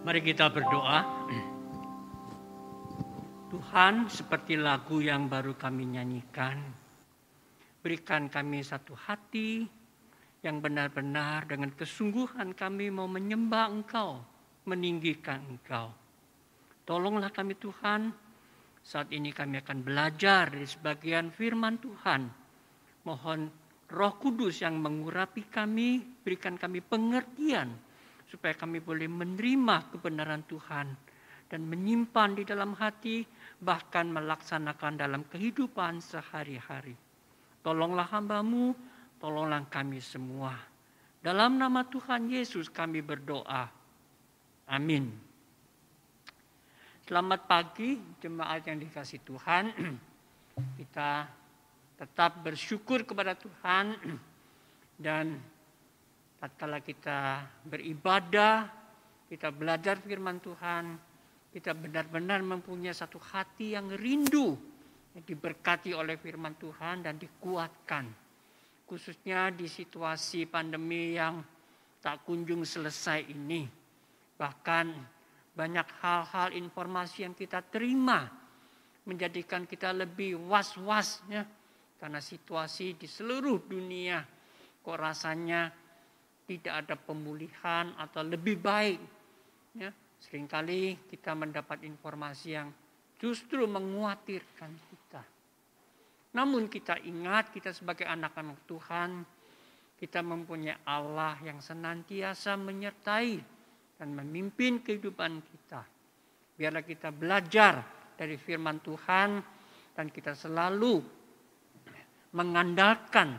[0.00, 1.28] Mari kita berdoa.
[3.52, 6.56] Tuhan, seperti lagu yang baru kami nyanyikan,
[7.84, 9.68] berikan kami satu hati
[10.40, 14.24] yang benar-benar dengan kesungguhan kami mau menyembah Engkau,
[14.64, 15.92] meninggikan Engkau.
[16.88, 18.08] Tolonglah kami Tuhan,
[18.80, 22.24] saat ini kami akan belajar dari sebagian firman Tuhan.
[23.04, 23.52] Mohon
[23.92, 27.89] Roh Kudus yang mengurapi kami, berikan kami pengertian
[28.30, 30.86] supaya kami boleh menerima kebenaran Tuhan
[31.50, 33.26] dan menyimpan di dalam hati
[33.58, 36.94] bahkan melaksanakan dalam kehidupan sehari-hari.
[37.66, 38.72] Tolonglah hambamu,
[39.18, 40.54] tolonglah kami semua.
[41.20, 43.66] Dalam nama Tuhan Yesus kami berdoa.
[44.70, 45.10] Amin.
[47.04, 49.74] Selamat pagi jemaat yang dikasih Tuhan.
[50.78, 51.26] Kita
[51.98, 53.98] tetap bersyukur kepada Tuhan
[54.96, 55.36] dan
[56.40, 58.64] tatkala kita beribadah,
[59.28, 60.96] kita belajar firman Tuhan,
[61.52, 64.56] kita benar-benar mempunyai satu hati yang rindu
[65.12, 68.08] yang diberkati oleh firman Tuhan dan dikuatkan.
[68.88, 71.44] Khususnya di situasi pandemi yang
[72.00, 73.68] tak kunjung selesai ini.
[74.34, 74.86] Bahkan
[75.52, 78.30] banyak hal-hal informasi yang kita terima
[79.04, 81.44] menjadikan kita lebih was-was ya
[82.00, 84.24] karena situasi di seluruh dunia
[84.80, 85.68] kok rasanya
[86.50, 88.98] tidak ada pemulihan atau lebih baik.
[89.78, 92.74] Ya, sering kali kita mendapat informasi yang
[93.22, 95.22] justru menguatirkan kita.
[96.34, 99.22] Namun kita ingat kita sebagai anak-anak Tuhan,
[99.94, 103.38] kita mempunyai Allah yang senantiasa menyertai
[103.94, 105.86] dan memimpin kehidupan kita.
[106.58, 107.78] Biarlah kita belajar
[108.18, 109.38] dari firman Tuhan
[109.94, 110.98] dan kita selalu
[112.34, 113.38] mengandalkan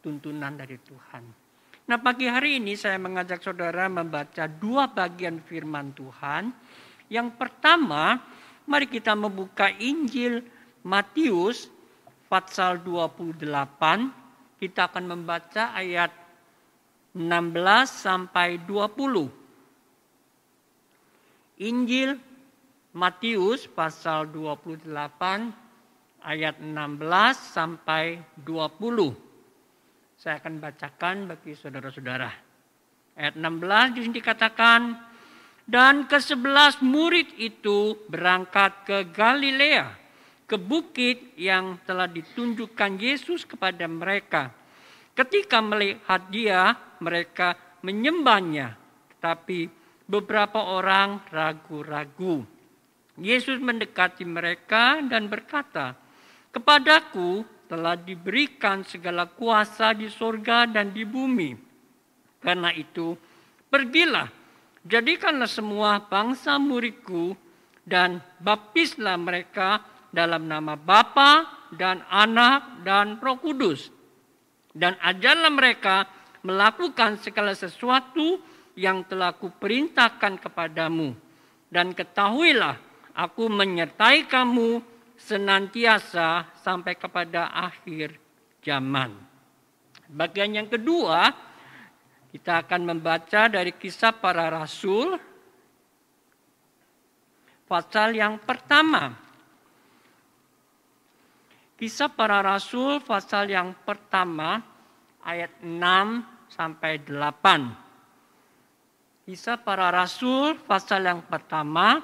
[0.00, 1.45] tuntunan dari Tuhan.
[1.86, 6.50] Nah pagi hari ini saya mengajak saudara membaca dua bagian firman Tuhan.
[7.06, 8.18] Yang pertama,
[8.66, 10.42] mari kita membuka Injil
[10.82, 11.70] Matius
[12.26, 13.38] pasal 28.
[14.58, 16.10] Kita akan membaca ayat
[17.14, 17.54] 16
[17.86, 19.30] sampai 20.
[21.70, 22.18] Injil
[22.98, 24.90] Matius pasal 28
[26.18, 29.25] ayat 16 sampai 20.
[30.26, 32.26] Saya akan bacakan bagi saudara-saudara.
[33.14, 34.98] Ayat 16 di dikatakan,
[35.62, 39.86] dan ke sebelas murid itu berangkat ke Galilea,
[40.50, 44.50] ke bukit yang telah ditunjukkan Yesus kepada mereka.
[45.14, 47.54] Ketika melihat dia, mereka
[47.86, 48.74] menyembahnya.
[49.14, 49.70] Tetapi
[50.10, 52.42] beberapa orang ragu-ragu.
[53.14, 55.94] Yesus mendekati mereka dan berkata,
[56.50, 61.54] Kepadaku telah diberikan segala kuasa di sorga dan di bumi.
[62.38, 63.18] Karena itu,
[63.68, 64.30] pergilah,
[64.86, 67.34] jadikanlah semua bangsa muridku
[67.82, 69.82] dan baptislah mereka
[70.14, 73.90] dalam nama Bapa dan Anak dan Roh Kudus.
[74.70, 76.06] Dan ajarlah mereka
[76.46, 78.38] melakukan segala sesuatu
[78.76, 81.16] yang telah kuperintahkan kepadamu.
[81.66, 82.76] Dan ketahuilah,
[83.16, 88.16] aku menyertai kamu senantiasa sampai kepada akhir
[88.60, 89.16] zaman.
[90.06, 91.34] Bagian yang kedua,
[92.30, 95.18] kita akan membaca dari kisah para rasul
[97.66, 99.10] pasal yang pertama.
[101.76, 104.64] Kisah para rasul pasal yang pertama
[105.26, 109.26] ayat 6 sampai 8.
[109.26, 112.00] Kisah para rasul pasal yang pertama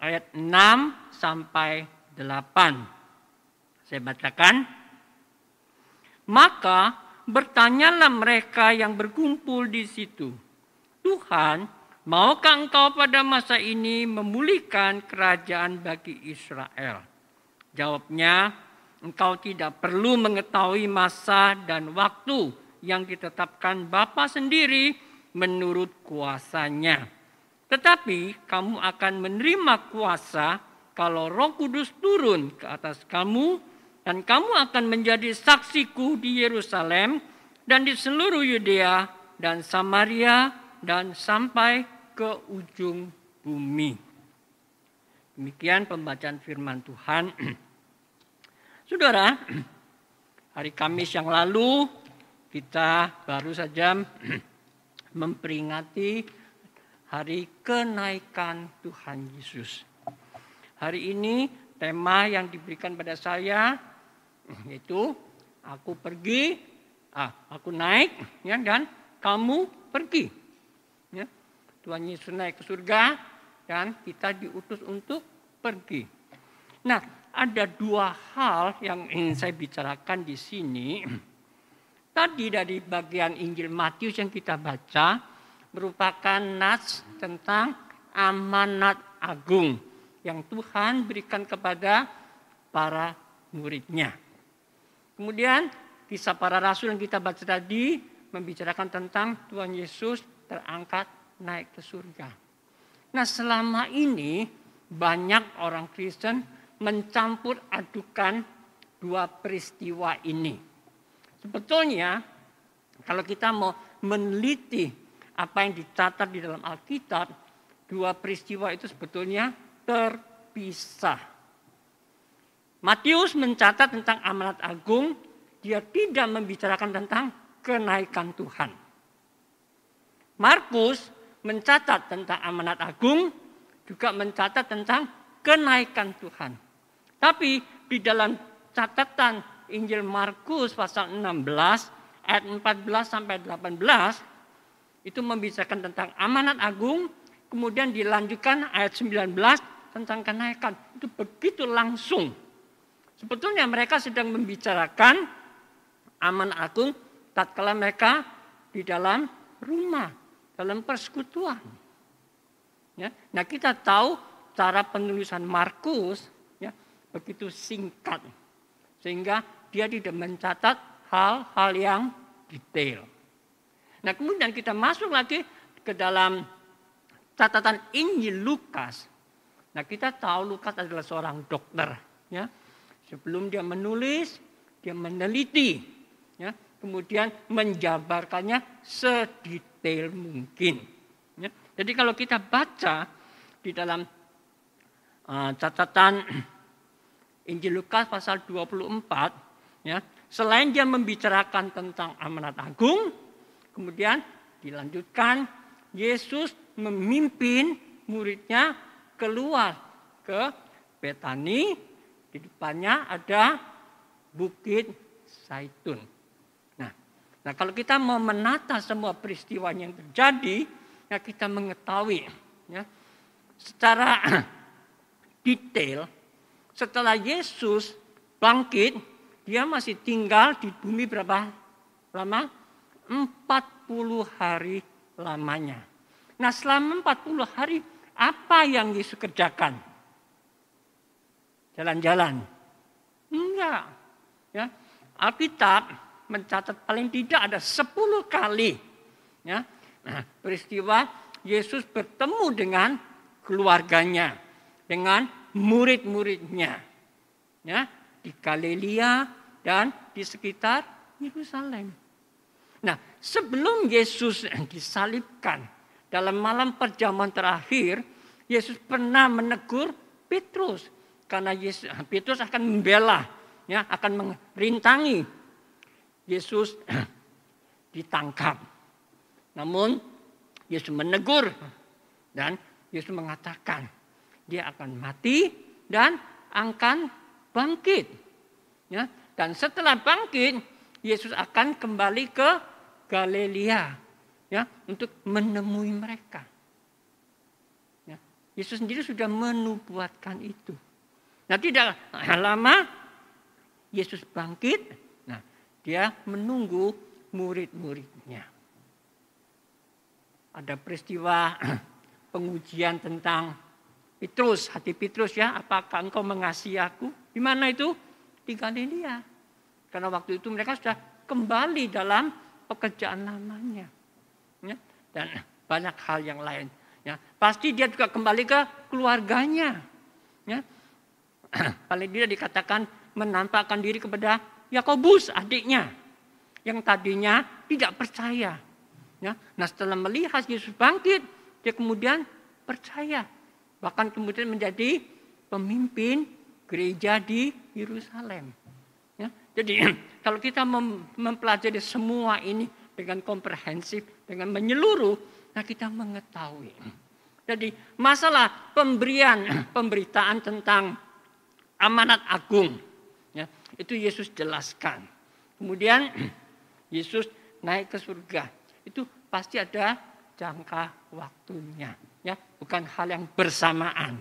[0.00, 3.84] ayat 6 sampai 8.
[3.84, 4.64] Saya bacakan.
[6.24, 6.96] Maka
[7.28, 10.32] bertanyalah mereka yang berkumpul di situ.
[11.04, 11.68] Tuhan,
[12.08, 17.04] maukah engkau pada masa ini memulihkan kerajaan bagi Israel?
[17.76, 18.56] Jawabnya,
[19.04, 24.96] engkau tidak perlu mengetahui masa dan waktu yang ditetapkan Bapa sendiri
[25.36, 27.04] menurut kuasanya.
[27.68, 30.60] Tetapi kamu akan menerima kuasa
[30.94, 33.58] kalau Roh Kudus turun ke atas kamu
[34.06, 37.18] dan kamu akan menjadi saksiku di Yerusalem
[37.66, 41.82] dan di seluruh Yudea dan Samaria dan sampai
[42.14, 43.10] ke ujung
[43.42, 43.98] bumi.
[45.34, 47.34] Demikian pembacaan firman Tuhan.
[48.88, 49.34] Saudara,
[50.56, 51.90] hari Kamis yang lalu
[52.54, 53.98] kita baru saja
[55.20, 56.22] memperingati
[57.10, 59.93] hari kenaikan Tuhan Yesus.
[60.84, 61.48] Hari ini
[61.80, 63.72] tema yang diberikan pada saya
[64.68, 65.16] yaitu
[65.64, 66.60] aku pergi,
[67.16, 68.12] ah, aku naik,
[68.44, 68.84] ya, dan
[69.16, 70.28] kamu pergi.
[71.08, 71.24] Ya.
[71.80, 73.16] Tuhan Yesus naik ke surga,
[73.64, 75.24] dan kita diutus untuk
[75.64, 76.04] pergi.
[76.84, 77.00] Nah,
[77.32, 81.00] ada dua hal yang ingin saya bicarakan di sini.
[82.20, 85.16] Tadi dari bagian Injil Matius yang kita baca
[85.72, 87.72] merupakan nas tentang
[88.12, 89.93] amanat agung
[90.24, 92.08] yang Tuhan berikan kepada
[92.72, 93.12] para
[93.52, 94.16] muridnya.
[95.14, 95.70] Kemudian
[96.08, 98.00] kisah para rasul yang kita baca tadi
[98.34, 101.06] membicarakan tentang Tuhan Yesus terangkat
[101.44, 102.28] naik ke surga.
[103.14, 104.42] Nah selama ini
[104.90, 106.42] banyak orang Kristen
[106.82, 108.42] mencampur adukan
[108.98, 110.58] dua peristiwa ini.
[111.38, 112.18] Sebetulnya
[113.04, 113.70] kalau kita mau
[114.02, 114.88] meneliti
[115.34, 117.26] apa yang dicatat di dalam Alkitab,
[117.86, 119.52] dua peristiwa itu sebetulnya
[119.84, 121.20] terpisah.
[122.84, 125.16] Matius mencatat tentang amanat agung,
[125.64, 127.24] dia tidak membicarakan tentang
[127.64, 128.68] kenaikan Tuhan.
[130.36, 131.08] Markus
[131.40, 133.32] mencatat tentang amanat agung,
[133.88, 135.08] juga mencatat tentang
[135.40, 136.52] kenaikan Tuhan.
[137.16, 138.36] Tapi di dalam
[138.76, 139.40] catatan
[139.72, 141.40] Injil Markus pasal 16
[142.28, 142.60] ayat 14
[143.04, 147.08] sampai 18 itu membicarakan tentang amanat agung,
[147.48, 149.32] kemudian dilanjutkan ayat 19
[149.94, 150.74] tentang kenaikan.
[150.98, 152.34] Itu begitu langsung
[153.24, 155.24] Sebetulnya mereka sedang membicarakan
[156.18, 156.90] aman agung
[157.30, 158.26] tatkala mereka
[158.74, 159.24] di dalam
[159.62, 160.10] rumah,
[160.58, 161.62] dalam persekutuan.
[162.98, 163.10] Ya.
[163.32, 164.18] Nah kita tahu
[164.54, 166.26] cara penulisan Markus
[166.58, 166.74] ya,
[167.14, 168.22] begitu singkat.
[168.98, 170.76] Sehingga dia tidak mencatat
[171.10, 172.02] hal-hal yang
[172.50, 173.06] detail.
[174.02, 175.40] Nah kemudian kita masuk lagi
[175.80, 176.42] ke dalam
[177.38, 179.06] catatan Injil Lukas.
[179.74, 181.90] Nah kita tahu Lukas adalah seorang dokter.
[182.30, 182.46] Ya
[183.04, 184.40] Sebelum dia menulis,
[184.80, 185.76] dia meneliti,
[186.40, 190.80] ya, kemudian menjabarkannya sedetail mungkin.
[191.36, 191.52] Ya.
[191.76, 193.04] Jadi kalau kita baca
[193.60, 194.00] di dalam
[195.28, 196.24] uh, catatan
[197.52, 200.00] Injil Lukas pasal 24, ya,
[200.32, 203.12] selain dia membicarakan tentang amanat agung,
[203.76, 204.24] kemudian
[204.64, 205.44] dilanjutkan
[205.92, 207.76] Yesus memimpin
[208.08, 208.72] muridnya
[209.16, 209.76] keluar
[210.24, 210.52] ke
[210.98, 211.76] Betani
[212.32, 213.60] di depannya ada
[214.34, 214.90] Bukit
[215.46, 216.00] Saitun.
[216.80, 216.90] Nah,
[217.44, 220.66] nah kalau kita mau menata semua peristiwa yang terjadi,
[221.06, 222.26] ya kita mengetahui
[222.72, 222.82] ya,
[223.54, 224.18] secara
[225.46, 226.10] detail
[226.74, 227.94] setelah Yesus
[228.42, 228.98] bangkit,
[229.46, 231.46] dia masih tinggal di bumi berapa
[232.10, 232.50] lama?
[233.06, 234.82] 40 hari
[235.14, 235.78] lamanya.
[236.40, 237.78] Nah selama 40 hari
[238.14, 239.94] apa yang Yesus kerjakan?
[241.74, 242.38] jalan-jalan.
[243.34, 243.82] Enggak.
[244.54, 244.66] Ya.
[245.18, 245.82] Alkitab
[246.30, 248.74] mencatat paling tidak ada 10 kali
[249.46, 249.62] ya,
[250.02, 251.06] nah, peristiwa
[251.44, 252.90] Yesus bertemu dengan
[253.44, 254.34] keluarganya,
[254.88, 256.80] dengan murid-muridnya.
[257.64, 257.88] Ya,
[258.20, 259.28] di Galilea
[259.64, 260.84] dan di sekitar
[261.20, 261.92] Yerusalem.
[262.84, 265.64] Nah, sebelum Yesus disalibkan
[266.14, 267.98] dalam malam perjamuan terakhir,
[268.46, 269.90] Yesus pernah menegur
[270.30, 270.86] Petrus
[271.26, 273.26] karena Yesus, Petrus akan membela,
[273.66, 275.26] ya, akan merintangi.
[276.30, 276.78] Yesus
[277.94, 278.62] ditangkap.
[279.58, 279.98] Namun
[280.70, 281.50] Yesus menegur
[282.30, 282.54] dan
[282.94, 283.90] Yesus mengatakan
[284.46, 285.50] dia akan mati
[285.90, 286.14] dan
[286.54, 287.10] akan
[287.50, 288.06] bangkit.
[288.86, 290.62] Ya, dan setelah bangkit,
[291.02, 292.50] Yesus akan kembali ke
[293.10, 294.03] Galilea
[294.54, 296.46] ya untuk menemui mereka.
[298.06, 298.14] Ya,
[298.54, 300.70] Yesus sendiri sudah menubuatkan itu.
[301.50, 301.98] Nah tidak
[302.38, 302.86] lama
[303.90, 304.94] Yesus bangkit.
[305.26, 305.42] Nah
[305.82, 306.94] dia menunggu
[307.34, 308.46] murid-muridnya.
[310.54, 311.58] Ada peristiwa
[312.32, 313.58] pengujian tentang
[314.14, 317.10] Petrus, hati Petrus ya, apakah engkau mengasihi aku?
[317.34, 317.90] Di mana itu?
[318.46, 319.18] Di Galilea.
[319.90, 320.94] Karena waktu itu mereka sudah
[321.26, 322.30] kembali dalam
[322.70, 324.03] pekerjaan lamanya.
[324.64, 324.76] Ya,
[325.12, 326.66] dan banyak hal yang lain.
[327.04, 329.84] Ya, pasti dia juga kembali ke keluarganya.
[330.48, 330.64] Ya,
[331.90, 334.40] paling tidak dikatakan menampakkan diri kepada
[334.72, 335.92] Yakobus adiknya
[336.64, 338.56] yang tadinya tidak percaya.
[339.20, 341.22] Ya, nah setelah melihat Yesus bangkit,
[341.64, 342.24] dia kemudian
[342.64, 343.24] percaya.
[343.80, 345.00] Bahkan kemudian menjadi
[345.48, 346.24] pemimpin
[346.64, 348.52] gereja di Yerusalem.
[349.20, 349.92] Ya, jadi
[350.24, 355.18] kalau kita mem mempelajari semua ini dengan komprehensif, dengan menyeluruh,
[355.52, 356.72] nah kita mengetahui.
[357.44, 357.68] Jadi
[358.00, 359.44] masalah pemberian
[359.76, 360.96] pemberitaan tentang
[361.76, 362.80] amanat agung.
[363.34, 365.04] Ya, itu Yesus jelaskan.
[365.60, 366.08] Kemudian
[366.94, 367.28] Yesus
[367.60, 368.48] naik ke surga.
[368.86, 369.98] Itu pasti ada
[370.34, 371.92] jangka waktunya.
[372.24, 374.16] ya, bukan hal yang bersamaan.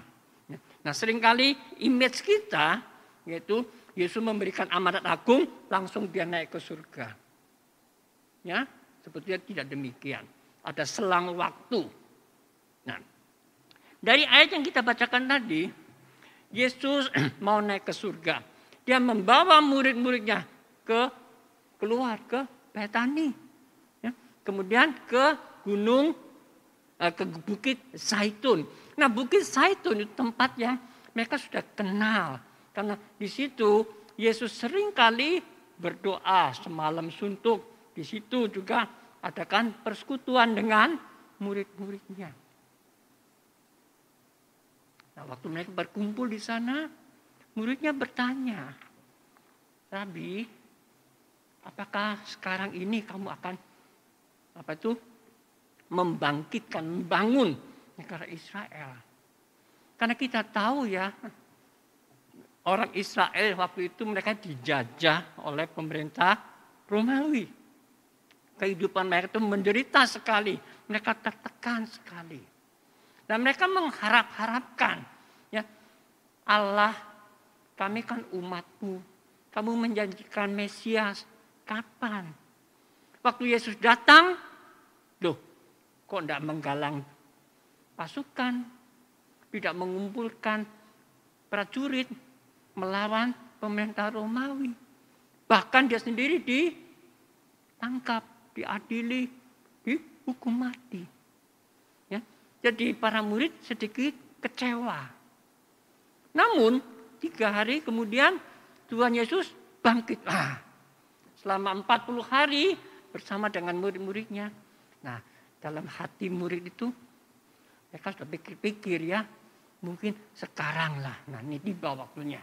[0.52, 0.60] Ya.
[0.84, 2.84] Nah, sering kali image kita
[3.24, 3.64] yaitu
[3.96, 7.23] Yesus memberikan amanat agung langsung dia naik ke surga.
[8.44, 8.68] Ya,
[9.02, 10.28] sebetulnya tidak demikian.
[10.64, 11.88] Ada selang waktu.
[12.88, 13.00] Nah,
[14.04, 15.72] dari ayat yang kita bacakan tadi,
[16.52, 17.08] Yesus
[17.46, 18.44] mau naik ke surga.
[18.84, 20.44] Dia membawa murid-muridnya
[20.84, 21.08] ke
[21.80, 22.44] keluar ke
[22.76, 23.32] Betani.
[24.04, 24.12] Ya,
[24.44, 26.12] kemudian ke gunung
[27.00, 28.68] eh, ke bukit Zaitun.
[29.00, 30.76] Nah, bukit Zaitun itu tempat yang
[31.16, 32.42] mereka sudah kenal
[32.74, 33.86] karena di situ
[34.18, 35.42] Yesus sering kali
[35.78, 37.73] berdoa semalam suntuk.
[37.94, 38.90] Di situ juga
[39.22, 40.98] adakan persekutuan dengan
[41.40, 42.30] murid-muridnya.
[45.14, 46.90] Nah, waktu mereka berkumpul di sana,
[47.54, 48.74] muridnya bertanya,
[49.94, 50.42] Rabi,
[51.70, 53.56] apakah sekarang ini kamu akan
[54.58, 54.98] apa itu
[55.94, 57.54] membangkitkan, membangun
[57.94, 58.98] negara Israel?
[59.94, 61.14] Karena kita tahu ya,
[62.66, 66.42] orang Israel waktu itu mereka dijajah oleh pemerintah
[66.90, 67.63] Romawi.
[68.58, 70.56] Kehidupan mereka itu menderita sekali,
[70.88, 72.40] mereka tertekan sekali.
[73.26, 75.02] Dan mereka mengharap-harapkan
[75.50, 75.64] ya
[76.46, 76.94] Allah
[77.74, 79.02] kami kan umatmu.
[79.54, 81.26] Kamu menjanjikan Mesias.
[81.64, 82.28] Kapan?
[83.24, 84.36] Waktu Yesus datang,
[85.24, 85.38] loh
[86.04, 87.00] kok tidak menggalang
[87.96, 88.68] pasukan,
[89.48, 90.68] tidak mengumpulkan
[91.48, 92.12] prajurit
[92.76, 93.32] melawan
[93.62, 94.76] pemerintah Romawi.
[95.48, 99.28] Bahkan dia sendiri ditangkap, diadili,
[99.84, 101.04] dihukum mati.
[102.08, 102.22] Ya.
[102.64, 105.10] Jadi para murid sedikit kecewa.
[106.34, 106.82] Namun
[107.22, 108.38] tiga hari kemudian
[108.90, 110.22] Tuhan Yesus bangkit.
[110.30, 110.62] Ah,
[111.44, 112.74] selama 40 hari
[113.12, 114.48] bersama dengan murid-muridnya.
[115.04, 115.20] Nah,
[115.60, 116.88] dalam hati murid itu
[117.92, 119.22] mereka sudah pikir-pikir ya,
[119.86, 121.22] mungkin sekarang lah.
[121.30, 122.42] Nah, ini tiba waktunya.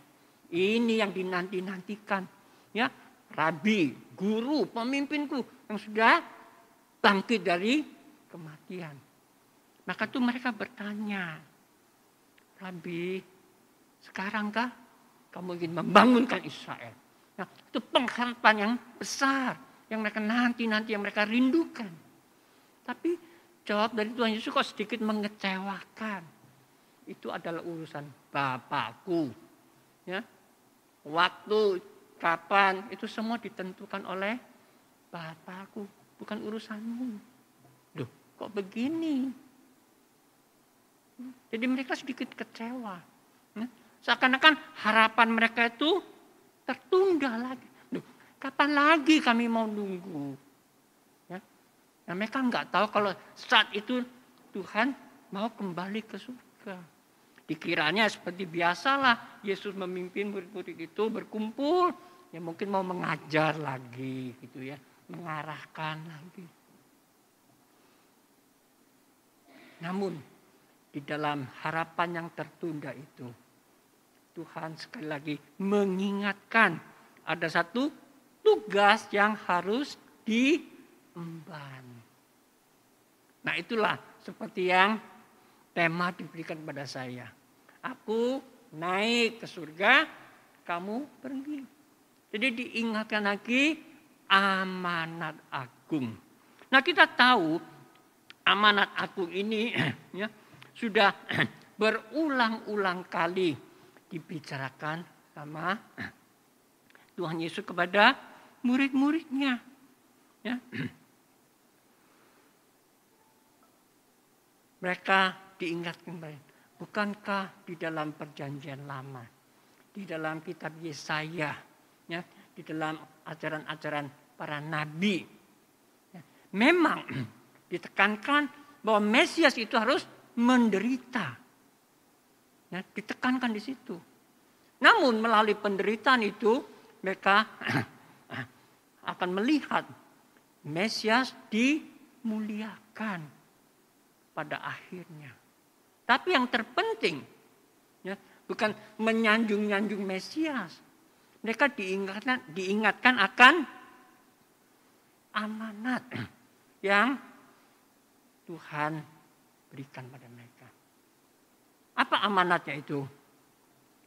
[0.51, 2.23] Ini yang dinanti-nantikan.
[2.71, 2.87] Ya,
[3.35, 6.23] rabi, guru, pemimpinku yang sudah
[7.01, 7.83] bangkit dari
[8.29, 8.95] kematian.
[9.87, 11.41] Maka tuh mereka bertanya,
[12.61, 13.25] Rabi,
[14.01, 14.73] Sekarangkah
[15.29, 16.97] kamu ingin membangunkan Israel?
[17.37, 19.61] Nah, itu pengharapan yang besar
[19.93, 21.91] yang mereka nanti-nanti yang mereka rindukan.
[22.85, 23.17] Tapi
[23.65, 26.23] jawab dari Tuhan Yesus kok sedikit mengecewakan.
[27.05, 29.29] Itu adalah urusan Bapakku.
[30.07, 30.23] Ya.
[31.05, 31.81] Waktu,
[32.21, 34.37] kapan, itu semua ditentukan oleh
[35.09, 35.89] Bapakku.
[36.21, 37.17] Bukan urusanmu.
[37.97, 39.33] Duh, kok begini?
[41.49, 43.11] Jadi mereka sedikit kecewa.
[44.01, 46.01] Seakan-akan harapan mereka itu
[46.65, 47.69] tertunda lagi.
[47.93, 48.05] Duh,
[48.41, 50.33] kapan lagi kami mau nunggu?
[51.29, 51.37] Ya.
[52.09, 54.01] Nah, mereka nggak tahu kalau saat itu
[54.57, 54.97] Tuhan
[55.37, 56.81] mau kembali ke surga.
[57.45, 61.93] Dikiranya seperti biasalah Yesus memimpin murid-murid itu berkumpul,
[62.31, 64.79] ya mungkin mau mengajar lagi gitu ya,
[65.11, 66.47] mengarahkan lagi.
[69.81, 70.15] Namun
[70.91, 73.31] di dalam harapan yang tertunda itu
[74.35, 76.79] Tuhan sekali lagi mengingatkan
[77.27, 77.91] ada satu
[78.43, 81.85] tugas yang harus diemban.
[83.41, 85.01] Nah itulah seperti yang
[85.73, 87.27] tema diberikan pada saya.
[87.81, 88.43] Aku
[88.77, 90.05] naik ke surga,
[90.67, 91.80] kamu pergi.
[92.31, 93.75] Jadi diingatkan lagi
[94.31, 96.15] amanat agung.
[96.71, 97.59] Nah kita tahu
[98.47, 99.75] amanat agung ini
[100.21, 100.31] ya,
[100.71, 101.11] sudah
[101.81, 103.59] berulang-ulang kali
[104.07, 105.03] dibicarakan
[105.35, 105.75] sama
[107.19, 108.15] Tuhan Yesus kepada
[108.63, 109.59] murid-muridnya.
[110.47, 110.57] Ya.
[114.81, 115.21] Mereka
[115.61, 116.17] diingatkan.
[116.81, 119.21] Bukankah di dalam perjanjian lama,
[119.93, 121.53] di dalam kitab Yesaya,
[122.11, 125.23] ya, di dalam ajaran-ajaran para nabi,
[126.11, 126.21] ya,
[126.59, 127.07] memang
[127.73, 128.51] ditekankan
[128.83, 130.03] bahwa Mesias itu harus
[130.35, 131.39] menderita.
[132.71, 133.99] Ya, ditekankan di situ.
[134.81, 136.63] Namun melalui penderitaan itu
[137.03, 137.47] mereka
[139.13, 139.85] akan melihat
[140.67, 143.21] Mesias dimuliakan
[144.37, 145.33] pada akhirnya.
[146.05, 147.23] Tapi yang terpenting
[148.05, 150.90] ya, bukan menyanjung-nyanjung Mesias.
[151.41, 153.55] Mereka diingatkan, diingatkan akan
[155.33, 156.03] amanat
[156.89, 157.17] yang
[158.45, 159.01] Tuhan
[159.71, 160.67] berikan pada mereka.
[161.97, 163.01] Apa amanatnya itu?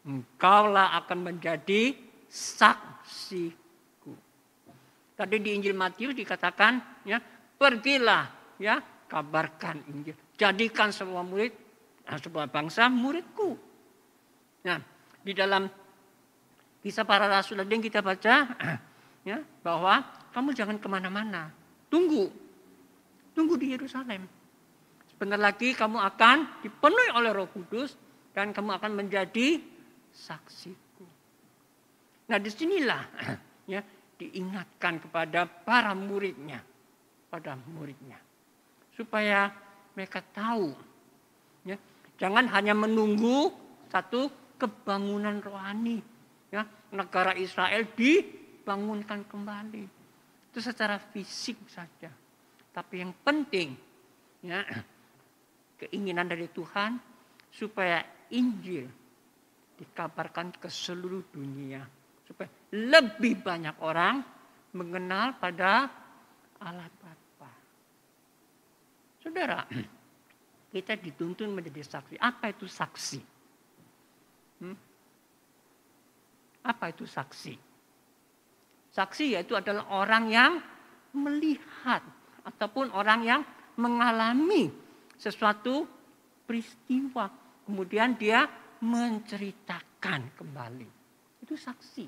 [0.03, 1.95] Engkaulah akan menjadi
[2.27, 4.11] saksiku.
[5.15, 7.21] Tadi di Injil Matius dikatakan, ya,
[7.55, 8.27] pergilah
[8.59, 10.17] ya kabarkan Injil.
[10.35, 11.53] Jadikan semua murid,
[12.03, 13.55] nah, sebuah bangsa muridku.
[14.67, 14.81] Nah,
[15.23, 15.69] di dalam
[16.83, 18.51] kisah para rasul yang kita baca,
[19.29, 20.03] ya, bahwa
[20.35, 21.47] kamu jangan ke mana-mana.
[21.87, 22.27] Tunggu.
[23.31, 24.27] Tunggu di Yerusalem.
[25.07, 27.95] Sebentar lagi kamu akan dipenuhi oleh roh kudus
[28.35, 29.61] dan kamu akan menjadi
[30.11, 31.05] saksiku.
[32.27, 33.03] Nah di sinilah
[33.73, 33.79] ya
[34.19, 36.61] diingatkan kepada para muridnya,
[37.31, 38.19] pada muridnya,
[38.93, 39.49] supaya
[39.97, 40.73] mereka tahu,
[41.65, 41.77] ya
[42.19, 43.53] jangan hanya menunggu
[43.89, 46.01] satu kebangunan rohani,
[46.53, 46.61] ya
[46.93, 49.83] negara Israel dibangunkan kembali,
[50.53, 52.13] itu secara fisik saja,
[52.69, 53.73] tapi yang penting,
[54.45, 54.61] ya
[55.81, 57.01] keinginan dari Tuhan
[57.49, 58.85] supaya Injil
[59.73, 61.81] dikabarkan ke seluruh dunia
[62.23, 64.23] supaya lebih banyak orang
[64.73, 65.89] mengenal pada
[66.63, 67.51] Allah Bapa.
[69.21, 69.67] Saudara,
[70.73, 72.15] kita dituntun menjadi saksi.
[72.17, 73.21] Apa itu saksi?
[74.63, 74.92] Hmm?
[76.63, 77.55] Apa itu saksi?
[78.93, 80.51] Saksi yaitu adalah orang yang
[81.13, 82.01] melihat
[82.47, 83.41] ataupun orang yang
[83.75, 84.69] mengalami
[85.19, 85.87] sesuatu
[86.47, 87.29] peristiwa.
[87.63, 88.47] Kemudian dia
[88.83, 90.89] menceritakan kembali.
[91.43, 92.05] Itu saksi.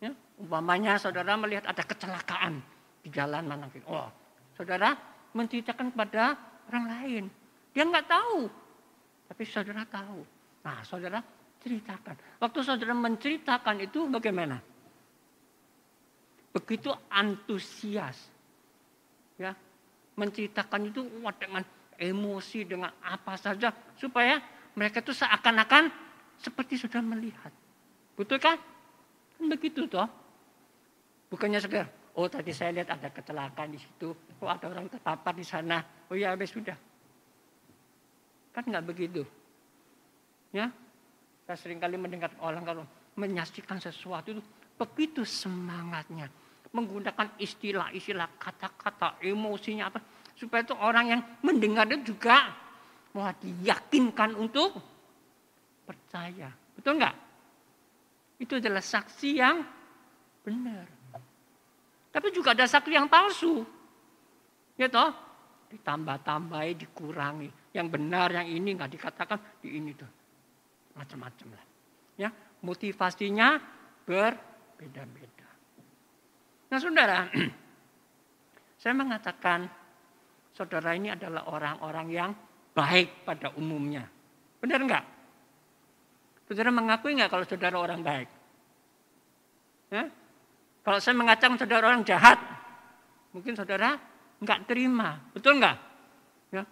[0.00, 2.62] Ya, umpamanya saudara melihat ada kecelakaan
[3.04, 3.68] di jalan mana.
[3.84, 4.08] Oh,
[4.56, 4.96] saudara
[5.36, 6.38] menceritakan kepada
[6.72, 7.24] orang lain.
[7.74, 8.48] Dia nggak tahu,
[9.28, 10.24] tapi saudara tahu.
[10.64, 11.20] Nah, saudara
[11.60, 12.16] ceritakan.
[12.40, 14.58] Waktu saudara menceritakan itu bagaimana?
[16.50, 18.18] Begitu antusias.
[19.40, 19.56] Ya,
[20.18, 21.06] menceritakan itu
[21.40, 21.62] dengan
[22.00, 24.40] emosi dengan apa saja supaya
[24.76, 25.92] mereka itu seakan-akan
[26.40, 27.52] seperti sudah melihat.
[28.16, 28.56] Betul kan?
[29.36, 30.08] Kan begitu toh.
[31.30, 31.86] Bukannya sekedar,
[32.18, 34.10] oh tadi saya lihat ada kecelakaan di situ,
[34.42, 35.78] oh ada orang terpapar di sana,
[36.10, 36.74] oh ya habis sudah.
[38.50, 39.22] Kan nggak begitu.
[40.50, 40.74] Ya,
[41.50, 42.84] saya sering kali mendengar orang kalau
[43.18, 44.42] menyaksikan sesuatu itu
[44.78, 46.30] begitu semangatnya.
[46.70, 49.98] Menggunakan istilah-istilah kata-kata, emosinya apa.
[50.38, 52.54] Supaya itu orang yang mendengarnya juga
[53.10, 54.78] Wah diyakinkan untuk
[55.82, 56.46] percaya.
[56.78, 57.16] Betul nggak?
[58.38, 59.66] Itu adalah saksi yang
[60.46, 60.86] benar.
[62.14, 63.66] Tapi juga ada saksi yang palsu.
[64.78, 65.10] Ya toh?
[65.74, 67.74] Ditambah-tambahi, dikurangi.
[67.74, 70.19] Yang benar, yang ini nggak dikatakan, di ini tuh.
[71.00, 71.64] Macam-macam lah.
[72.20, 72.28] Ya,
[72.60, 73.56] motivasinya
[74.04, 75.48] berbeda-beda.
[76.68, 77.24] Nah saudara,
[78.80, 79.64] saya mengatakan
[80.52, 82.30] saudara ini adalah orang-orang yang
[82.76, 84.04] baik pada umumnya.
[84.60, 85.04] Benar enggak?
[86.44, 88.28] Saudara mengakui enggak kalau saudara orang baik?
[89.88, 90.04] Ya?
[90.84, 92.36] Kalau saya mengacang saudara orang jahat,
[93.32, 93.96] mungkin saudara
[94.36, 95.16] enggak terima.
[95.32, 95.76] Betul enggak?
[96.52, 96.62] Ya,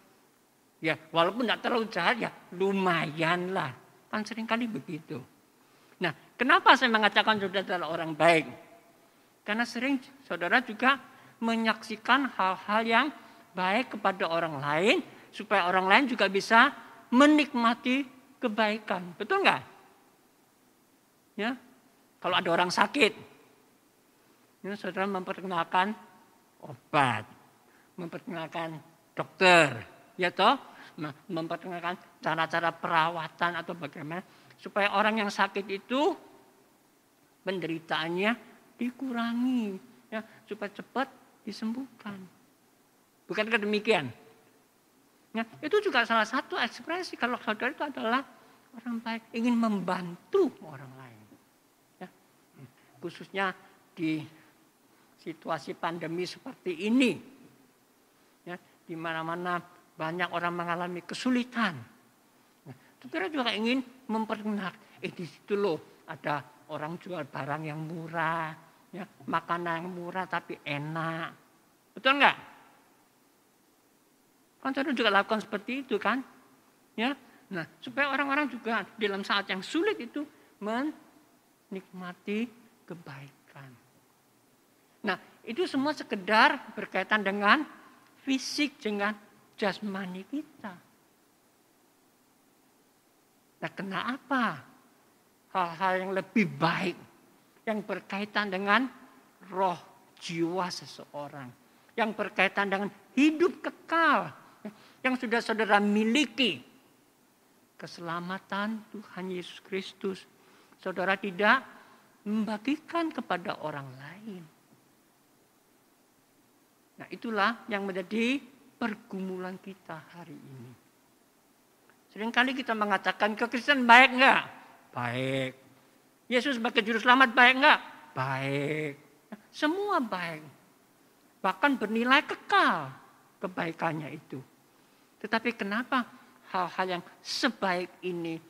[0.84, 3.87] ya walaupun enggak terlalu jahat ya lumayan lah.
[4.08, 5.20] Kan sering kali begitu.
[6.00, 8.46] Nah, kenapa saya mengatakan saudara adalah orang baik?
[9.44, 11.00] Karena sering saudara juga
[11.40, 13.06] menyaksikan hal-hal yang
[13.52, 14.96] baik kepada orang lain
[15.32, 16.72] supaya orang lain juga bisa
[17.10, 18.04] menikmati
[18.38, 19.16] kebaikan.
[19.18, 19.62] Betul nggak?
[21.38, 21.54] Ya,
[22.18, 23.14] kalau ada orang sakit,
[24.66, 25.94] ya, saudara memperkenalkan
[26.62, 27.22] obat,
[27.94, 28.82] memperkenalkan
[29.14, 29.86] dokter,
[30.18, 30.58] ya toh,
[31.30, 34.22] memperkenalkan cara-cara perawatan atau bagaimana
[34.58, 36.14] supaya orang yang sakit itu
[37.46, 38.30] penderitaannya
[38.78, 39.78] dikurangi,
[40.10, 41.08] ya supaya cepat
[41.46, 42.18] disembuhkan.
[43.24, 44.10] Bukankah demikian?
[45.36, 48.24] Ya, itu juga salah satu ekspresi kalau saudara itu adalah
[48.74, 51.24] orang baik, ingin membantu orang lain.
[52.00, 52.08] Ya,
[52.98, 53.52] khususnya
[53.92, 54.24] di
[55.20, 57.12] situasi pandemi seperti ini,
[58.48, 59.60] ya, di mana-mana
[59.98, 61.97] banyak orang mengalami kesulitan.
[62.98, 63.78] Saudara juga ingin
[64.10, 66.42] memperkenalkan, eh di situ loh ada
[66.74, 68.50] orang jual barang yang murah,
[68.90, 71.30] ya, makanan yang murah tapi enak.
[71.94, 72.36] Betul enggak?
[74.58, 76.18] Kan saudara juga lakukan seperti itu kan?
[76.98, 77.14] Ya.
[77.48, 80.26] Nah, supaya orang-orang juga dalam saat yang sulit itu
[80.60, 82.44] menikmati
[82.84, 83.70] kebaikan.
[85.06, 87.64] Nah, itu semua sekedar berkaitan dengan
[88.26, 89.16] fisik, dengan
[89.56, 90.87] jasmani kita.
[93.58, 94.62] Nah, kenapa
[95.50, 96.96] hal-hal yang lebih baik
[97.66, 98.88] yang berkaitan dengan
[99.50, 99.78] roh
[100.18, 101.50] jiwa seseorang,
[101.98, 104.30] yang berkaitan dengan hidup kekal,
[105.02, 106.64] yang sudah saudara miliki.
[107.78, 110.26] Keselamatan Tuhan Yesus Kristus.
[110.82, 111.62] Saudara tidak
[112.26, 114.42] membagikan kepada orang lain.
[116.98, 118.42] Nah itulah yang menjadi
[118.78, 120.87] pergumulan kita hari ini.
[122.18, 124.42] Seringkali kita mengatakan kekristenan baik enggak?
[124.90, 125.54] Baik.
[126.26, 127.78] Yesus sebagai juru selamat baik enggak?
[128.10, 128.92] Baik.
[129.54, 130.42] Semua baik.
[131.38, 132.90] Bahkan bernilai kekal
[133.38, 134.42] kebaikannya itu.
[135.22, 136.02] Tetapi kenapa
[136.50, 138.42] hal-hal yang sebaik ini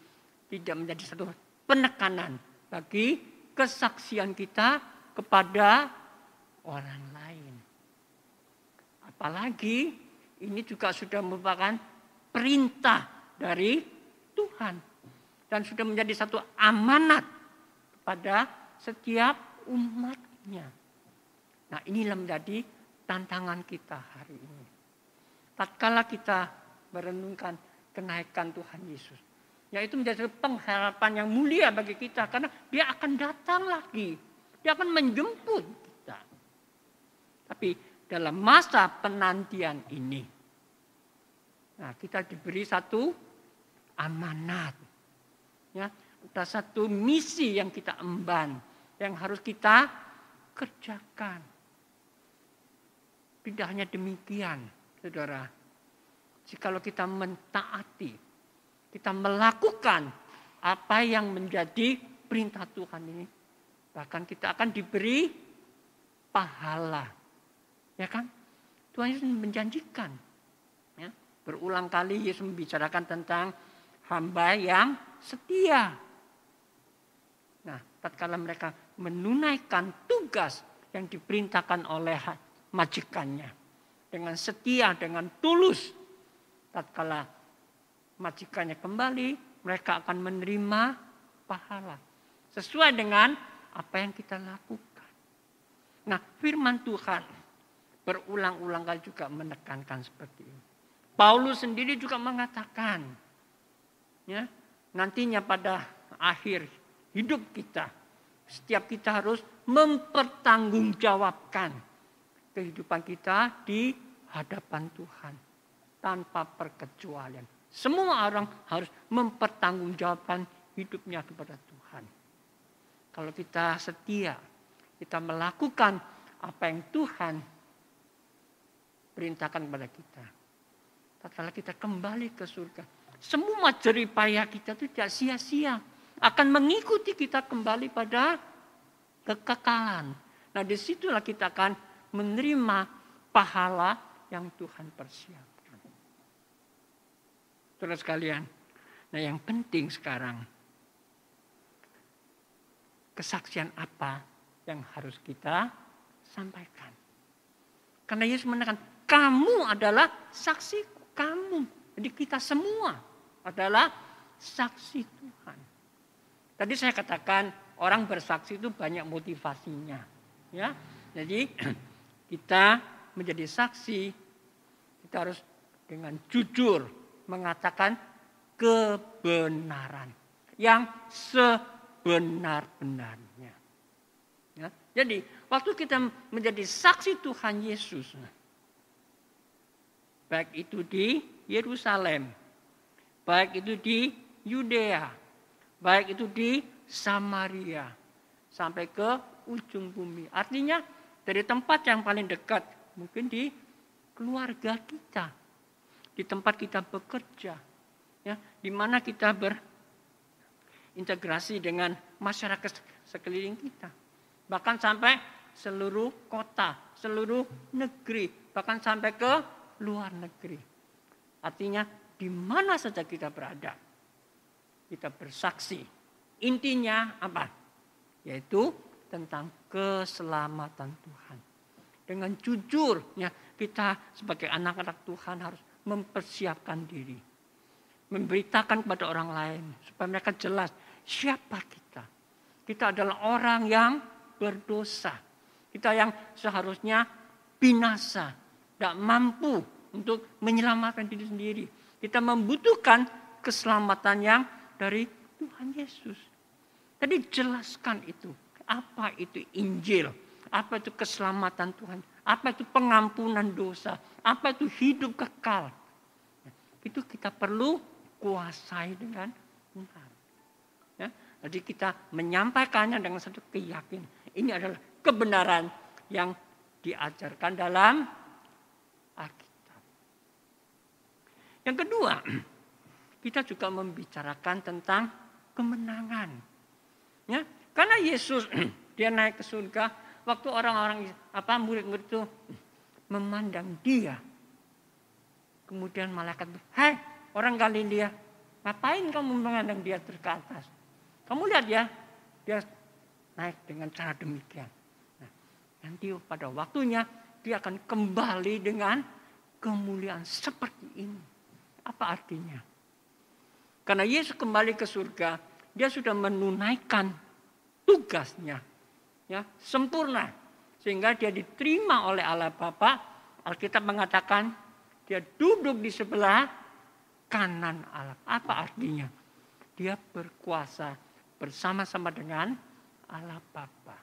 [0.48, 1.28] tidak menjadi satu
[1.68, 2.40] penekanan
[2.72, 3.20] bagi
[3.52, 4.80] kesaksian kita
[5.12, 5.92] kepada
[6.64, 7.54] orang lain.
[9.04, 9.92] Apalagi
[10.40, 11.76] ini juga sudah merupakan
[12.32, 13.80] perintah dari
[14.34, 14.74] Tuhan.
[15.48, 17.24] Dan sudah menjadi satu amanat
[17.96, 18.44] kepada
[18.76, 20.68] setiap umatnya.
[21.72, 22.60] Nah inilah menjadi
[23.08, 24.66] tantangan kita hari ini.
[25.56, 26.52] Tatkala kita
[26.92, 27.56] merenungkan
[27.96, 29.20] kenaikan Tuhan Yesus.
[29.72, 32.28] Yaitu menjadi pengharapan yang mulia bagi kita.
[32.28, 34.16] Karena dia akan datang lagi.
[34.60, 36.18] Dia akan menjemput kita.
[37.48, 37.68] Tapi
[38.08, 40.24] dalam masa penantian ini.
[41.78, 43.27] Nah kita diberi satu
[43.98, 44.74] amanat.
[45.74, 48.56] Ya, ada satu misi yang kita emban,
[48.96, 49.90] yang harus kita
[50.54, 51.40] kerjakan.
[53.42, 54.64] Tidak hanya demikian,
[55.02, 55.46] saudara.
[56.48, 58.12] Jikalau kita mentaati,
[58.88, 60.08] kita melakukan
[60.64, 63.26] apa yang menjadi perintah Tuhan ini,
[63.92, 65.28] bahkan kita akan diberi
[66.32, 67.06] pahala.
[67.96, 68.26] Ya kan?
[68.92, 70.10] Tuhan Yesus menjanjikan.
[70.98, 71.10] Ya,
[71.46, 73.54] berulang kali Yesus membicarakan tentang
[74.08, 75.92] hamba yang setia.
[77.64, 82.18] Nah, tatkala mereka menunaikan tugas yang diperintahkan oleh
[82.72, 83.48] majikannya
[84.08, 85.92] dengan setia, dengan tulus,
[86.72, 87.28] tatkala
[88.18, 89.28] majikannya kembali,
[89.62, 90.82] mereka akan menerima
[91.44, 91.96] pahala
[92.52, 93.36] sesuai dengan
[93.76, 95.10] apa yang kita lakukan.
[96.08, 97.22] Nah, firman Tuhan
[98.08, 100.62] berulang-ulang kali juga menekankan seperti ini.
[101.12, 103.04] Paulus sendiri juga mengatakan,
[104.28, 104.44] ya
[104.92, 105.88] nantinya pada
[106.20, 106.68] akhir
[107.16, 107.88] hidup kita
[108.48, 111.72] setiap kita harus mempertanggungjawabkan
[112.52, 113.94] kehidupan kita di
[114.32, 115.34] hadapan Tuhan
[116.00, 117.44] tanpa perkecualian.
[117.68, 120.48] Semua orang harus mempertanggungjawabkan
[120.80, 122.08] hidupnya kepada Tuhan.
[123.12, 124.32] Kalau kita setia,
[124.96, 126.00] kita melakukan
[126.40, 127.36] apa yang Tuhan
[129.12, 130.24] perintahkan kepada kita.
[131.18, 132.80] Tatkala kita kembali ke surga,
[133.18, 135.82] semua jeripaya kita itu tidak sia-sia.
[136.18, 138.38] Akan mengikuti kita kembali pada
[139.26, 140.14] kekekalan.
[140.54, 141.74] Nah di situlah kita akan
[142.14, 142.78] menerima
[143.34, 143.98] pahala
[144.30, 145.78] yang Tuhan persiapkan.
[147.78, 148.42] Terus sekalian,
[149.14, 150.42] nah yang penting sekarang,
[153.14, 154.18] kesaksian apa
[154.66, 155.70] yang harus kita
[156.26, 156.90] sampaikan.
[158.08, 161.62] Karena Yesus menekan, kamu adalah saksiku, kamu.
[161.94, 163.07] Jadi kita semua
[163.48, 163.88] adalah
[164.36, 165.58] saksi Tuhan.
[166.58, 167.48] Tadi saya katakan
[167.80, 170.04] orang bersaksi itu banyak motivasinya,
[170.52, 170.76] ya.
[171.16, 171.48] Jadi
[172.30, 172.64] kita
[173.16, 174.00] menjadi saksi
[175.08, 175.40] kita harus
[175.88, 176.84] dengan jujur
[177.32, 177.96] mengatakan
[178.60, 180.12] kebenaran
[180.60, 183.54] yang sebenar-benarnya.
[184.58, 184.74] Ya.
[184.92, 188.12] Jadi waktu kita menjadi saksi Tuhan Yesus,
[190.28, 192.28] baik itu di Yerusalem,
[193.28, 194.08] Baik itu di
[194.48, 195.04] Yudea,
[195.84, 197.84] baik itu di Samaria,
[198.48, 199.20] sampai ke
[199.52, 200.32] ujung bumi.
[200.32, 200.80] Artinya
[201.28, 202.64] dari tempat yang paling dekat,
[202.96, 203.52] mungkin di
[204.16, 205.28] keluarga kita,
[206.16, 207.52] di tempat kita bekerja,
[208.24, 211.92] ya, di mana kita berintegrasi dengan
[212.24, 213.92] masyarakat sekeliling kita,
[214.48, 215.20] bahkan sampai
[215.52, 217.44] seluruh kota, seluruh
[217.76, 219.32] negeri, bahkan sampai ke
[219.84, 220.56] luar negeri.
[221.44, 223.72] Artinya di mana saja kita berada.
[224.90, 225.78] Kita bersaksi.
[226.42, 227.46] Intinya apa?
[228.26, 228.74] Yaitu
[229.06, 231.38] tentang keselamatan Tuhan.
[232.02, 237.18] Dengan jujurnya kita sebagai anak-anak Tuhan harus mempersiapkan diri.
[238.08, 240.72] Memberitakan kepada orang lain supaya mereka jelas
[241.04, 242.04] siapa kita.
[242.64, 243.92] Kita adalah orang yang
[244.40, 245.12] berdosa.
[245.68, 247.04] Kita yang seharusnya
[247.60, 248.32] binasa,
[248.76, 249.60] tidak mampu
[249.92, 251.64] untuk menyelamatkan diri sendiri.
[251.98, 253.06] Kita membutuhkan
[253.42, 254.42] keselamatan yang
[254.78, 255.06] dari
[255.38, 256.18] Tuhan Yesus.
[256.98, 258.30] Tadi jelaskan itu.
[258.68, 260.12] Apa itu Injil?
[260.50, 261.98] Apa itu keselamatan Tuhan?
[262.24, 263.96] Apa itu pengampunan dosa?
[264.20, 265.72] Apa itu hidup kekal?
[266.84, 267.80] Itu kita perlu
[268.20, 269.32] kuasai dengan
[269.72, 270.08] benar.
[270.98, 271.08] Ya,
[271.46, 274.34] jadi kita menyampaikannya dengan satu keyakinan.
[274.34, 275.70] Ini adalah kebenaran
[276.10, 276.34] yang
[276.82, 278.06] diajarkan dalam
[279.18, 279.47] Alkitab.
[281.68, 282.24] Yang kedua,
[283.24, 285.12] kita juga membicarakan tentang
[285.52, 286.32] kemenangan.
[287.28, 287.44] Ya,
[287.76, 288.48] karena Yesus
[288.96, 289.92] dia naik ke surga,
[290.24, 292.24] waktu orang-orang apa murid-murid itu
[293.12, 294.16] memandang dia.
[295.68, 296.96] Kemudian malaikat, "Hai,
[297.36, 298.08] orang Galilea,
[298.64, 300.64] ngapain kamu memandang dia terus ke atas?"
[301.28, 301.84] Kamu lihat ya,
[302.48, 302.64] dia
[303.36, 304.64] naik dengan cara demikian.
[305.20, 305.30] Nah,
[305.84, 307.04] nanti pada waktunya
[307.44, 309.04] dia akan kembali dengan
[309.60, 311.37] kemuliaan seperti ini.
[311.88, 312.60] Apa artinya?
[313.88, 315.40] Karena Yesus kembali ke surga,
[315.72, 317.08] dia sudah menunaikan
[317.88, 318.60] tugasnya.
[319.24, 320.28] Ya, sempurna.
[320.84, 323.00] Sehingga dia diterima oleh Allah Bapa.
[323.48, 324.52] Alkitab mengatakan
[325.08, 326.44] dia duduk di sebelah
[327.32, 328.16] kanan Allah.
[328.28, 329.08] Apa artinya?
[329.72, 330.92] Dia berkuasa
[331.40, 332.52] bersama-sama dengan
[333.08, 333.96] Allah Bapa.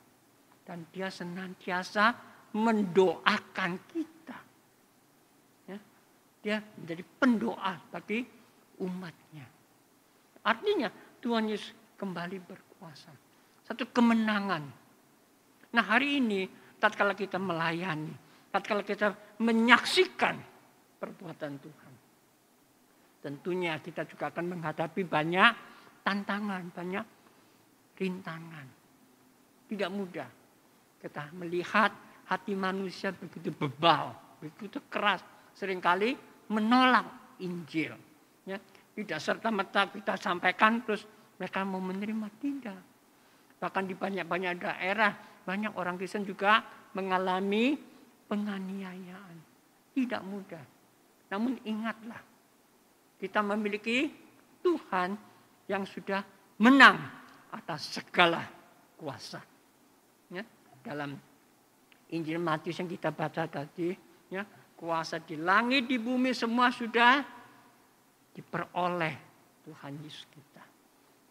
[0.65, 2.17] Dan dia senantiasa
[2.58, 4.14] mendoakan kita.
[6.46, 8.22] Ya, dia menjadi pendoa bagi
[8.78, 9.50] umatnya.
[10.46, 13.10] Artinya Tuhan Yesus kembali berkuasa.
[13.66, 14.62] Satu kemenangan.
[15.74, 16.46] Nah hari ini
[16.78, 18.14] tatkala kita melayani,
[18.54, 20.38] tatkala kita menyaksikan
[21.02, 21.94] perbuatan Tuhan.
[23.26, 25.52] Tentunya kita juga akan menghadapi banyak
[26.06, 27.06] tantangan, banyak
[27.98, 28.68] rintangan.
[29.66, 30.30] Tidak mudah.
[31.02, 31.90] Kita melihat
[32.30, 35.26] hati manusia begitu bebal, begitu keras.
[35.58, 37.94] Seringkali menolak Injil.
[38.46, 38.62] Ya,
[38.96, 41.04] tidak serta-merta kita sampaikan terus
[41.36, 42.80] mereka mau menerima tidak.
[43.60, 45.12] Bahkan di banyak-banyak daerah
[45.46, 46.64] banyak orang Kristen juga
[46.98, 47.78] mengalami
[48.26, 49.36] penganiayaan.
[49.94, 50.64] Tidak mudah.
[51.32, 52.20] Namun ingatlah
[53.22, 54.12] kita memiliki
[54.66, 55.16] Tuhan
[55.70, 56.22] yang sudah
[56.62, 56.98] menang
[57.54, 58.44] atas segala
[58.98, 59.40] kuasa.
[60.34, 60.44] Ya,
[60.82, 61.16] dalam
[62.12, 63.94] Injil Matius yang kita baca tadi,
[64.30, 64.44] ya,
[64.76, 67.24] kuasa di langit di bumi semua sudah
[68.36, 69.16] diperoleh
[69.64, 70.64] Tuhan Yesus kita.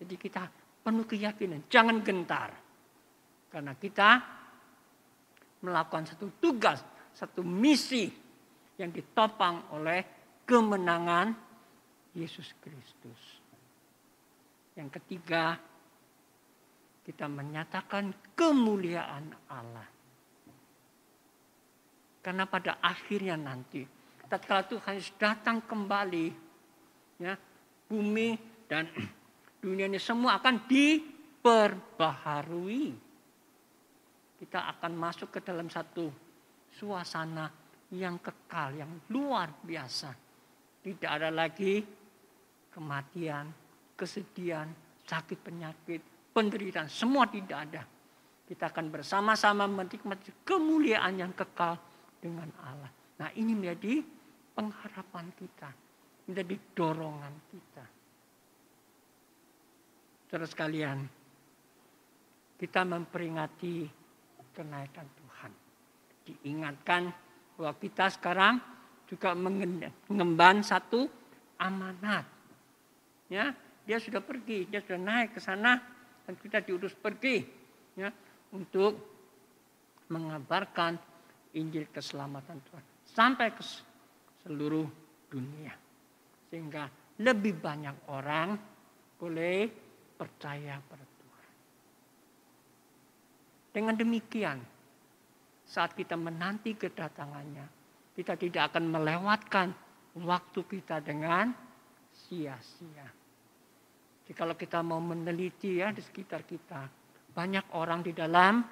[0.00, 0.42] Jadi kita
[0.82, 2.50] penuh keyakinan, jangan gentar.
[3.52, 4.10] Karena kita
[5.62, 6.82] melakukan satu tugas,
[7.14, 8.10] satu misi
[8.76, 10.02] yang ditopang oleh
[10.42, 11.30] kemenangan
[12.18, 13.22] Yesus Kristus.
[14.74, 15.54] Yang ketiga,
[17.06, 19.93] kita menyatakan kemuliaan Allah.
[22.24, 23.84] Karena pada akhirnya nanti,
[24.24, 26.32] tatkala Tuhan datang kembali
[27.20, 27.36] ya,
[27.84, 28.32] bumi
[28.64, 28.88] dan
[29.60, 32.96] dunia ini semua akan diperbaharui.
[34.40, 36.08] Kita akan masuk ke dalam satu
[36.72, 37.52] suasana
[37.92, 40.16] yang kekal, yang luar biasa.
[40.80, 41.84] Tidak ada lagi
[42.72, 43.52] kematian,
[43.92, 44.72] kesedihan,
[45.04, 46.00] sakit penyakit,
[46.32, 47.84] penderitaan, semua tidak ada.
[48.44, 51.76] Kita akan bersama-sama menikmati kemuliaan yang kekal
[52.24, 52.88] dengan Allah.
[53.20, 54.00] Nah ini menjadi
[54.56, 55.84] pengharapan kita
[56.24, 57.84] menjadi dorongan kita.
[60.28, 60.98] Saudara sekalian,
[62.56, 63.84] kita memperingati
[64.56, 65.52] kenaikan Tuhan.
[66.24, 67.02] Diingatkan
[67.60, 68.56] bahwa kita sekarang
[69.04, 71.06] juga mengemban satu
[71.60, 72.24] amanat.
[73.28, 73.52] Ya,
[73.84, 75.76] dia sudah pergi, dia sudah naik ke sana
[76.24, 77.44] dan kita diurus pergi
[78.00, 78.08] ya
[78.56, 78.96] untuk
[80.08, 80.96] mengabarkan
[81.54, 83.62] Injil keselamatan Tuhan sampai ke
[84.44, 84.86] seluruh
[85.30, 85.74] dunia.
[86.50, 86.86] Sehingga
[87.22, 88.58] lebih banyak orang
[89.18, 89.70] boleh
[90.18, 91.50] percaya pada Tuhan.
[93.74, 94.58] Dengan demikian,
[95.64, 97.66] saat kita menanti kedatangannya,
[98.14, 99.68] kita tidak akan melewatkan
[100.22, 101.50] waktu kita dengan
[102.14, 103.08] sia-sia.
[104.24, 106.86] Jadi kalau kita mau meneliti ya di sekitar kita,
[107.34, 108.62] banyak orang di dalam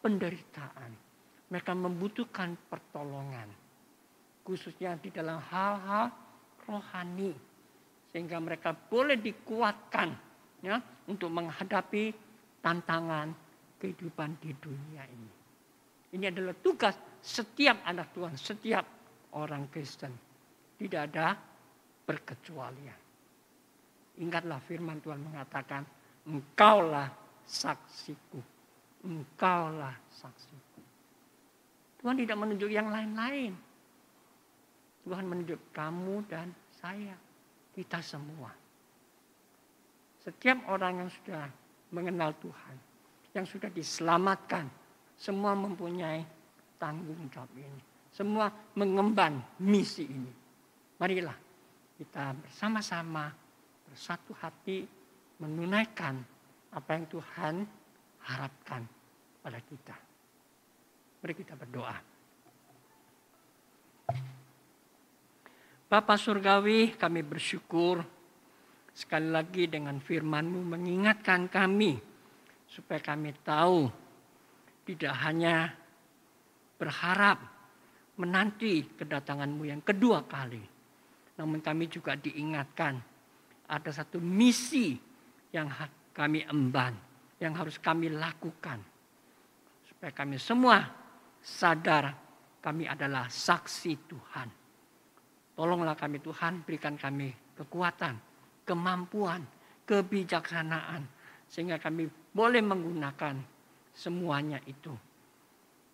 [0.00, 1.03] penderitaan.
[1.52, 3.48] Mereka membutuhkan pertolongan.
[4.44, 6.12] Khususnya di dalam hal-hal
[6.68, 7.32] rohani
[8.12, 10.08] sehingga mereka boleh dikuatkan
[10.62, 10.78] ya
[11.10, 12.14] untuk menghadapi
[12.62, 13.34] tantangan
[13.82, 15.32] kehidupan di dunia ini.
[16.14, 18.86] Ini adalah tugas setiap anak Tuhan, setiap
[19.34, 20.14] orang Kristen.
[20.78, 21.34] Tidak ada
[22.06, 23.00] berkecualian.
[24.22, 25.82] Ingatlah firman Tuhan mengatakan,
[26.30, 27.10] engkaulah
[27.42, 28.38] saksiku.
[29.02, 30.73] Engkaulah saksiku.
[32.04, 33.56] Tuhan tidak menunjuk yang lain-lain.
[35.08, 37.16] Tuhan menunjuk kamu dan saya,
[37.72, 38.52] kita semua.
[40.20, 41.48] Setiap orang yang sudah
[41.96, 42.76] mengenal Tuhan,
[43.32, 44.68] yang sudah diselamatkan,
[45.16, 46.20] semua mempunyai
[46.76, 47.80] tanggung jawab ini.
[48.12, 50.32] Semua mengemban misi ini.
[51.00, 51.40] Marilah
[51.96, 53.32] kita bersama-sama
[53.88, 54.84] bersatu hati
[55.40, 56.20] menunaikan
[56.68, 57.64] apa yang Tuhan
[58.28, 58.84] harapkan
[59.40, 59.96] pada kita.
[61.24, 61.96] Mari kita berdoa.
[65.88, 68.04] Bapak Surgawi kami bersyukur
[68.92, 71.96] sekali lagi dengan firman-Mu mengingatkan kami
[72.68, 73.88] supaya kami tahu
[74.84, 75.72] tidak hanya
[76.76, 77.40] berharap
[78.20, 80.60] menanti kedatangan-Mu yang kedua kali.
[81.40, 83.00] Namun kami juga diingatkan
[83.72, 84.92] ada satu misi
[85.56, 85.72] yang
[86.12, 86.92] kami emban,
[87.40, 88.76] yang harus kami lakukan.
[89.88, 91.03] Supaya kami semua
[91.44, 92.16] sadar
[92.64, 94.48] kami adalah saksi Tuhan.
[95.54, 98.16] Tolonglah kami Tuhan, berikan kami kekuatan,
[98.64, 99.44] kemampuan,
[99.84, 101.04] kebijaksanaan.
[101.46, 103.36] Sehingga kami boleh menggunakan
[103.92, 104.90] semuanya itu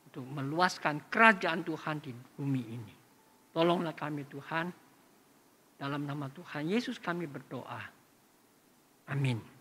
[0.06, 2.94] untuk meluaskan kerajaan Tuhan di bumi ini.
[3.50, 4.70] Tolonglah kami Tuhan,
[5.76, 7.82] dalam nama Tuhan Yesus kami berdoa.
[9.10, 9.59] Amin.